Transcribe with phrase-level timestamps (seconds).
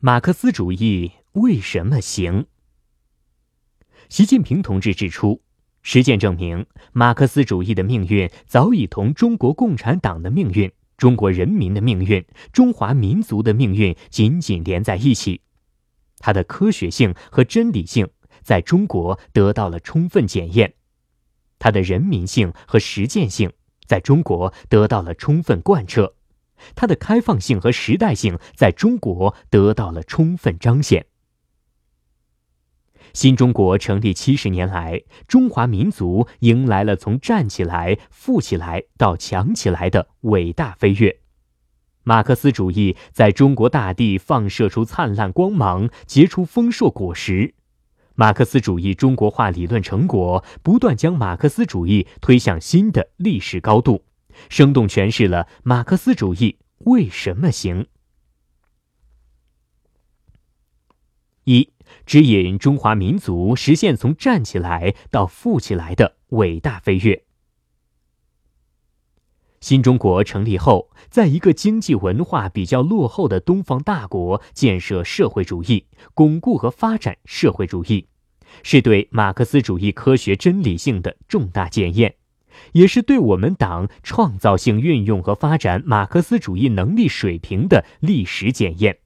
[0.00, 2.44] 马克思主义为什么行？
[4.10, 5.40] 习近平同志指出，
[5.80, 12.22] 实践证明，马克思主义的命运早已同中国共产党的命运、中国人民的命运、
[12.52, 15.40] 中华民族的命运紧紧连在一起。
[16.18, 18.06] 它的科学性和真理性
[18.42, 20.74] 在中国得到了充分检验，
[21.58, 23.50] 它的人民性和实践性
[23.86, 26.15] 在中国得到了充分贯彻，
[26.74, 31.06] 它的开放性和时代性在中国得到了充分彰显。
[33.12, 41.20] 新中国成立七十年来，中华民族迎来了从站起来、富起来到强起来的伟大飞跃。
[42.02, 47.54] 马克思主义在中国大地放射出灿烂光芒，结出丰硕果实。
[48.14, 54.04] 马克思主义中国化理论成果不断将马克思主义推向新的历史高度，
[54.48, 57.86] 生动诠释了马克思主义为什么行。
[61.44, 61.72] 一，
[62.04, 67.24] 指引中华民族实现从站起来到富起来的伟大飞跃。
[69.60, 78.06] 新中国成立后，在一个经济文化比较落后的东方大国建设社会主义，巩固和发展社会主义，
[78.62, 82.16] 是对马克思主义科学真理性的重大检验，
[82.72, 88.98] 也是对我们党创造性运用和发展马克思主义能力水平的历史检验。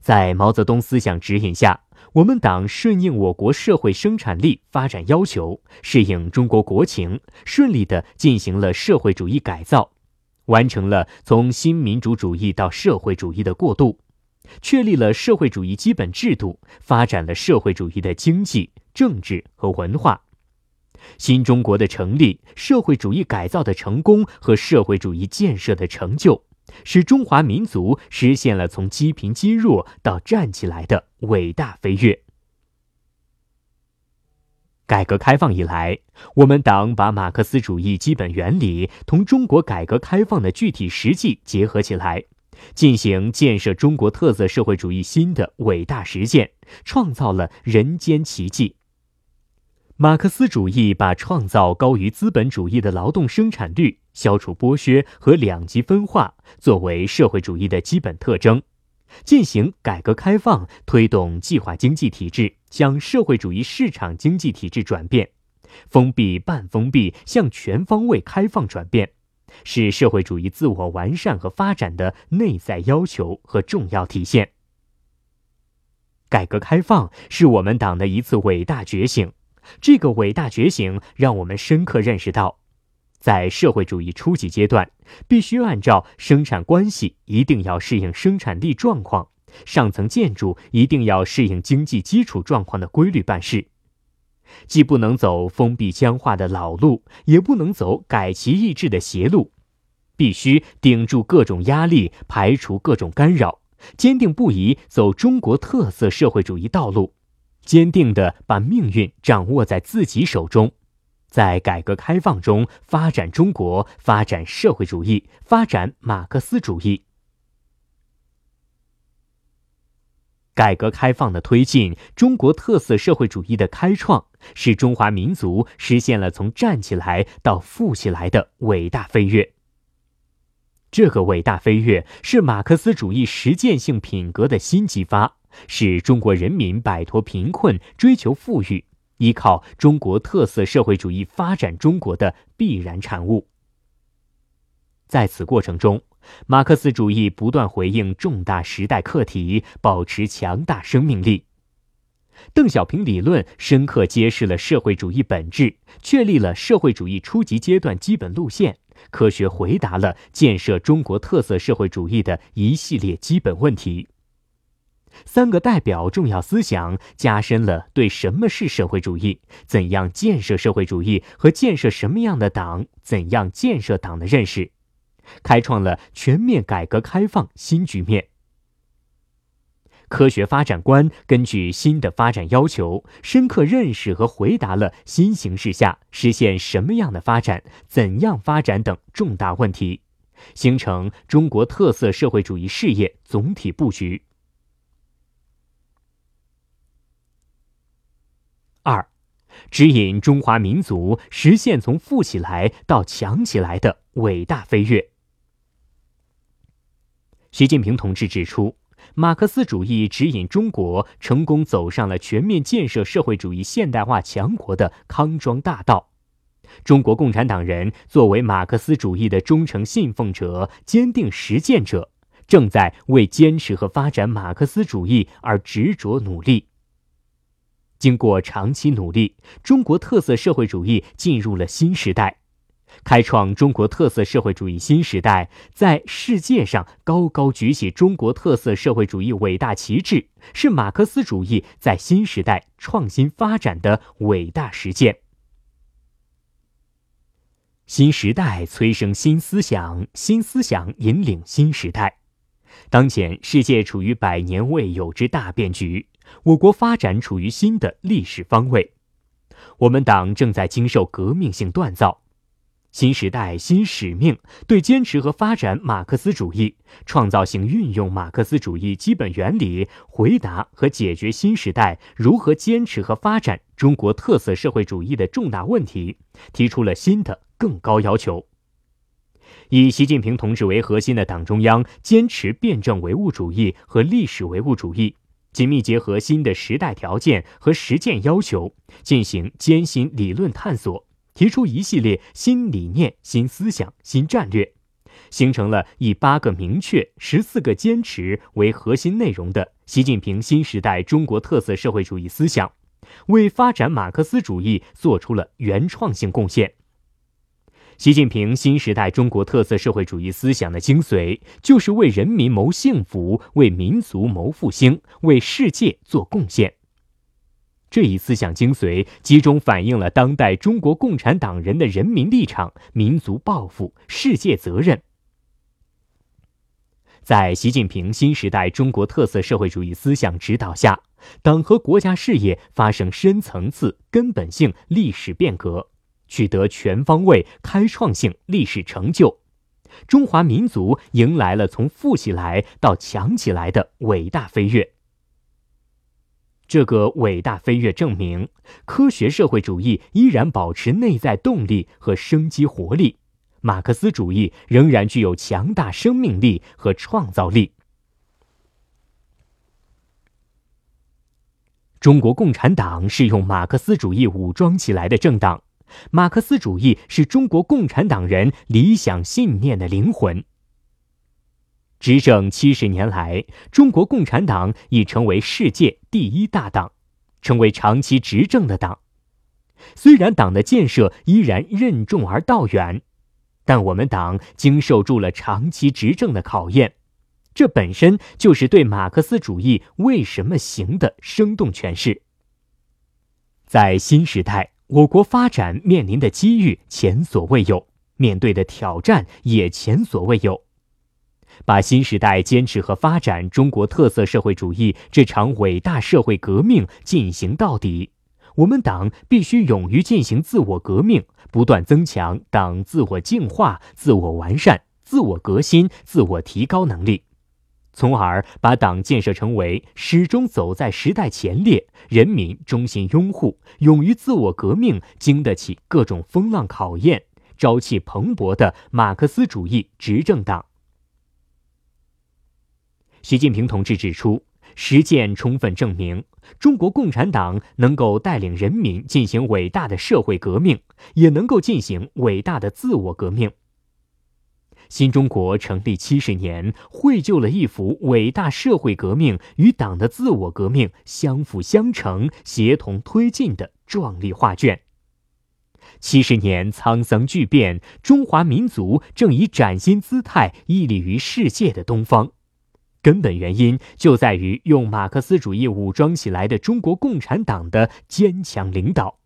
[0.00, 1.80] 在毛泽东思想指引下。
[2.14, 9.92] 我们党顺应我国社会生产力发展要求，适应中国国情，顺利地进行了社会主义改造，
[10.46, 13.98] 完成了从新民主主义到社会主义的过渡，
[14.60, 20.20] 确立了社会主义基本制度，发展了社会主义的经济、政治和文化。
[21.18, 26.44] 新中国的成立、社会主义改造的成功和社会主义建设的成就。
[26.84, 32.22] 使中华民族实现了从积贫积弱到站起来的伟大飞跃。
[34.86, 35.98] 改革开放以来，
[36.36, 42.24] 我们党把马克思主义基本原理同中国改革开放的具体实际结合起来，
[42.74, 46.52] 进行建设中国特色社会主义新的伟大实践，
[46.84, 48.76] 创造了人间奇迹。
[50.02, 58.60] 马克思主义把创造高于资本主义的劳动生产率、消除剥削和两极分化作为社会主义的基本特征，
[59.22, 65.30] 进行改革开放，推动计划经济体制向社会主义市场经济体制转变，
[65.88, 69.12] 封闭半封闭向全方位开放转变，
[69.62, 74.50] 是社会主义自我完善和发展的内在要求和重要体现。
[76.28, 79.32] 改革开放是我们党的一次伟大觉醒。
[79.80, 82.58] 这个伟大觉醒让我们深刻认识到，
[83.18, 84.90] 在社会主义初级阶段，
[85.28, 89.28] 必须按照生产关系一定要适应生产力状况，
[89.64, 93.68] 上层建筑一定要适应经济基础状况的规律办事，
[94.66, 99.52] 既不能走封闭僵化的老路，也不能走改旗易帜的邪路，
[100.16, 103.60] 必须顶住各种压力，排除各种干扰，
[103.96, 107.14] 坚定不移走中国特色社会主义道路。
[107.64, 110.72] 坚定地把命运掌握在自己手中，
[111.28, 117.04] 在改革开放中发展中国，发展社会主义，发展马克思主义。
[120.54, 129.54] 改革开放的推进，中国特色社会主义的开创，使中华民族实现了从站起来到富起来的伟大飞跃。
[130.90, 135.38] 这个伟大飞跃是马克思主义实践性品格的新激发。
[135.68, 138.84] 是中国人民摆脱贫困、追求富裕、
[139.18, 143.48] 依靠中国特色社会主义发展中国的必然产物。
[145.06, 146.02] 在此过程中，
[146.46, 151.44] 马克思主义不断回应重大时代课题，保持强大生命力。
[152.54, 158.78] 邓小平理论深刻揭示了社会主义本质，确立了社会主义初级阶段基本路线，
[159.10, 164.08] 科学回答了建设中国特色社会主义的一系列基本问题。
[165.24, 174.72] 三个代表重要思想加深了对什么是社会主义、怎样建设社会主义和建设什么样的党、怎样建设党的认识，
[175.42, 178.28] 开创了全面改革开放新局面。
[180.08, 190.02] 科学发展观根据新的发展要求，深刻认识和回答了新形势下实现什么样的发展、怎样发展等重大问题，
[190.54, 194.22] 形成中国特色社会主义事业总体布局。
[198.84, 199.06] 二，
[199.70, 205.10] 指引中华民族实现从富起来到强起来的伟大飞跃。
[207.52, 208.76] 习近平同志指出，
[209.14, 216.08] 马克思主义指引中国成功走上了全面建设社会主义现代化强国的康庄大道。
[216.82, 222.10] 中国共产党人作为马克思主义的忠诚信奉者、坚定实践者，
[222.48, 226.68] 正在为坚持和发展马克思主义而执着努力。
[228.02, 232.38] 经过长期努力，中国特色社会主义进入了新时代。
[233.04, 245.18] 开创中国特色社会主义新时代，在世界上高高举起中国特色社会主义伟大旗帜，是马克思主义在新时代创新发展的伟大实践。
[247.86, 252.18] 新时代催生新思想，新思想引领新时代。
[252.90, 256.08] 当前世界处于百年未有之大变局，
[256.44, 258.92] 我国发展处于新的历史方位，
[259.78, 262.20] 我们党正在经受革命性锻造。
[262.90, 266.76] 新时代新使命，对坚持和发展马克思主义、
[267.06, 276.18] 创造性运用马克思主义基本原理，回答和解决新时代如何坚持和发展中国特色社会主义的重大问题，
[276.52, 278.46] 提出了新的更高要求。
[279.70, 285.16] 以习近平同志为核心的党中央，坚持辩证唯物主义和历史唯物主义，
[285.52, 291.06] 紧密结合新的时代条件和实践要求，进行艰辛理论探索。
[291.34, 294.74] 提出一系列新理念、新思想、新战略，
[295.30, 302.72] 形成了以八个明确、十四个坚持为核心内容的习近平新时代中国特色社会主义思想，
[303.28, 306.74] 为发展马克思主义做出了原创性贡献。
[308.02, 316.74] 习近平新时代中国特色社会主义思想的精髓，就是为人民谋幸福，为民族谋复兴，为世界做贡献。
[317.88, 325.00] 这一思想精髓，集中反映了当代中国共产党人的人民立场、民族抱负、世界责任。
[327.22, 331.00] 在习近平新时代中国特色社会主义思想指导下，
[331.40, 335.91] 党和国家事业发生深层次、根本性历史变革，
[336.32, 339.40] 取得全方位、开创性历史成就，
[340.08, 344.94] 中华民族迎来了从富起来到强起来的伟大飞跃。
[346.66, 348.48] 这个伟大飞跃证明，
[348.86, 353.18] 科学社会主义依然保持内在动力和生机活力，
[353.60, 357.72] 马克思主义仍然具有强大生命力和创造力。
[362.00, 365.62] 中国共产党是用马克思主义武装起来的政党，
[366.10, 370.44] 马克思主义是中国共产党人理想信念的灵魂。
[372.00, 376.92] 执政七十年来，中国共产党已成为世界第一大党，
[377.40, 378.98] 成为长期执政的党。
[379.94, 383.02] 虽然党的建设依然任重而道远，
[383.64, 386.94] 但我们党经受住了长期执政的考验，
[387.54, 392.22] 这本身就是对马克思主义为什么行的生动诠释。
[393.64, 397.86] 在新时代，我国发展面临的机遇前所未有，
[398.18, 400.64] 面对的挑战也前所未有。
[401.64, 408.10] 把新时代坚持和发展中国特色社会主义这场伟大社会革命进行到底，
[408.56, 417.22] 我们党必须勇于进行自我革命，不断增强党自我净化、自我完善、自我革新、自我提高能力，
[417.92, 427.24] 从而把党建设成为始终走在时代前列、人民衷心拥护、勇于自我革命、经得起各种风浪考验、
[427.58, 430.66] 朝气蓬勃的马克思主义执政党。
[433.20, 434.42] 习近平同志指出，
[434.74, 436.24] 实践充分证明，
[436.58, 440.80] 中国共产党能够带领人民进行伟大的社会革命，
[441.14, 443.52] 也能够进行伟大的自我革命。
[444.92, 454.82] 新中国成立七十年，绘就了一幅伟大社会革命与党的自我革命相辅相成、协同推进的壮丽画卷。
[455.98, 462.32] 七十年沧桑巨变，中华民族正以崭新姿态屹立于世界的东方。
[463.00, 469.20] 根本原因就在于用马克思主义武装起来的中国共产党的坚强领导。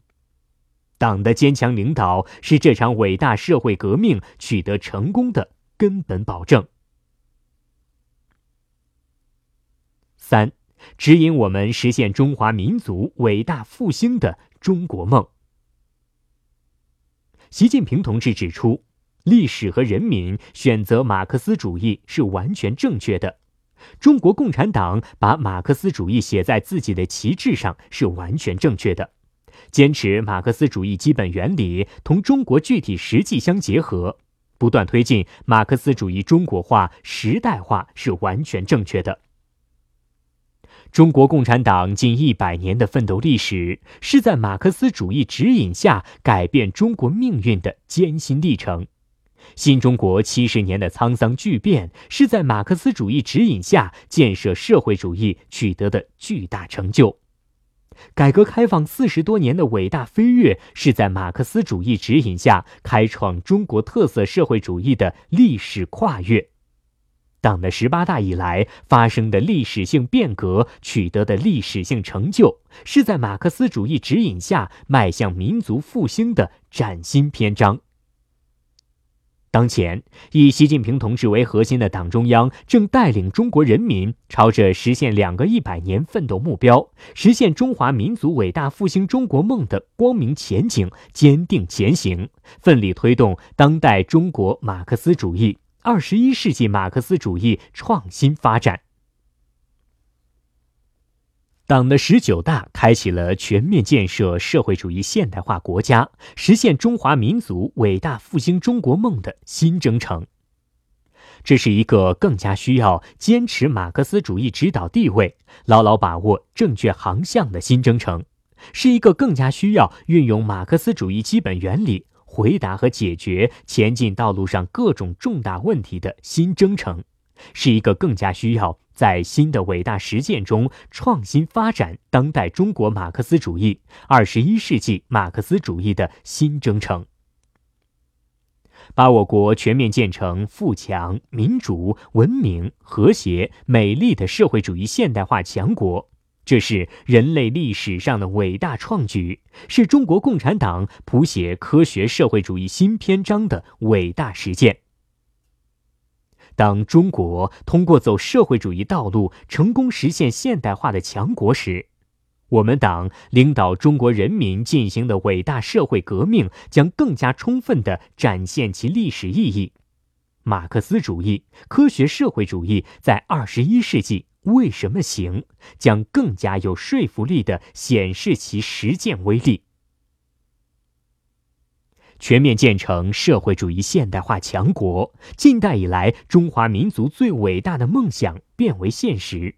[0.96, 6.66] 党的坚强领导是这场伟大社会革命取得成功的根本保证。
[10.16, 10.52] 三，
[10.98, 15.28] 指引我们实现中华民族伟大复兴的中国梦。
[17.50, 18.84] 习近平同志指出，
[19.22, 23.38] 历史和人民选择马克思主义是完全正确的。
[24.00, 29.12] 中国共产党把马克思主义写在自己的旗帜上是完全正确的，
[29.70, 34.18] 坚持马克思主义基本原理同中国具体实际相结合，
[34.58, 39.20] 不断推进马克思主义中国化、时代化是完全正确的。
[40.92, 48.84] 中国共产党近一百年的奋斗历史，是在马克思主义指引下改变中国命运的艰辛历程；
[49.56, 57.16] 新中国七十年的沧桑巨变，是在马克思主义指引下建设社会主义取得的巨大成就；
[58.14, 66.48] 改革开放四十多年的伟大飞跃，是在马克思主义指引下开创中国特色社会主义的历史跨越。
[67.40, 77.85] 党的十八大以来发生的历史性变革取得的历史性成就，是在马克思主义指引下迈向民族复兴的崭新篇章。
[79.56, 92.28] 当前，以习近平同志为核心的党中央正带领中国人民朝着实现两个一百年奋斗目标、实现中华民族伟大复兴中国梦的光明前景坚定前行，
[92.60, 95.56] 奋力推动当代中国马克思主义。
[95.80, 98.80] 二十一世纪马克思主义创新发展，
[101.68, 110.28] 党的十九大开启了全面建设社会主义现代化国家、实现中华民族伟大复兴中国梦的新征程。
[111.42, 118.24] 这是一个更加需要坚持马克思主义指导地位、牢牢把握正确航向的新征程，
[118.72, 122.06] 是一个更加需要运用马克思主义基本原理。
[122.24, 127.02] 回答和解决前进道路上各种重大问题的新征程，
[127.54, 137.04] 是一个更加需要在新的伟大实践中创新发展当代中国马克思主义、二十一世纪马克思主义的新征程，
[138.94, 146.08] 把我国全面建成富强、民主、文明、和谐、美丽的社会主义现代化强国。
[146.46, 154.78] 这是人类历史上的伟大创举，是中国共产党谱写科学社会主义新篇章的伟大实践。
[156.56, 161.86] 当中国通过走社会主义道路成功实现现代化的强国时，
[162.48, 169.72] 我们党领导中国人民进行的伟大社会革命将更加充分地展现其历史意义。
[170.42, 174.26] 马克思主义、科学社会主义在二十一世纪。
[174.46, 175.42] 为什么行？
[175.76, 179.62] 将更加有说服力的显示其实践威力。
[182.18, 189.54] 全面建成社会主义现代化强国，近代以来中华民族最伟大的梦想变为现实，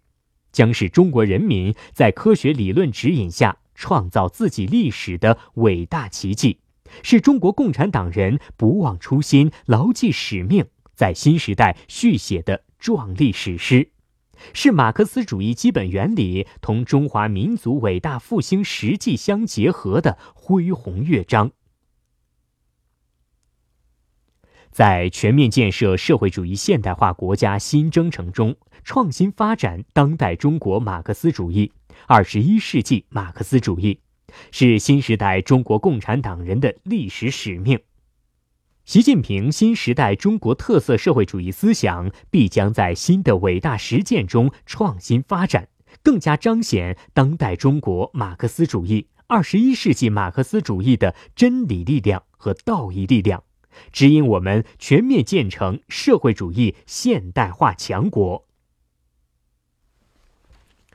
[0.51, 6.59] 将是中国人民在科学理论指引下创造自己历史的伟大奇迹，
[7.01, 13.91] 是中国共产党人不忘初心、牢记使命，在新时代续写的壮丽史诗。
[14.53, 21.51] 是马克思主义基本原理同中华民族伟大复兴实际相结合的恢宏乐章。
[24.71, 31.71] 在全面建设社会主义现代化国家新征程中，创新发展当代中国马克思主义、
[32.07, 33.99] 二十一世纪马克思主义，
[34.51, 37.79] 是新时代中国共产党人的历史使命。
[38.85, 45.67] 习近平新时代中国特色社会主义思想必将在新的伟大实践中创新发展，
[46.01, 53.43] 更加彰显当代中国马克思主义、二十一世纪马克思主义的真理力量和道义力量，
[53.91, 58.48] 指引我们全面建成社会主义现代化强国。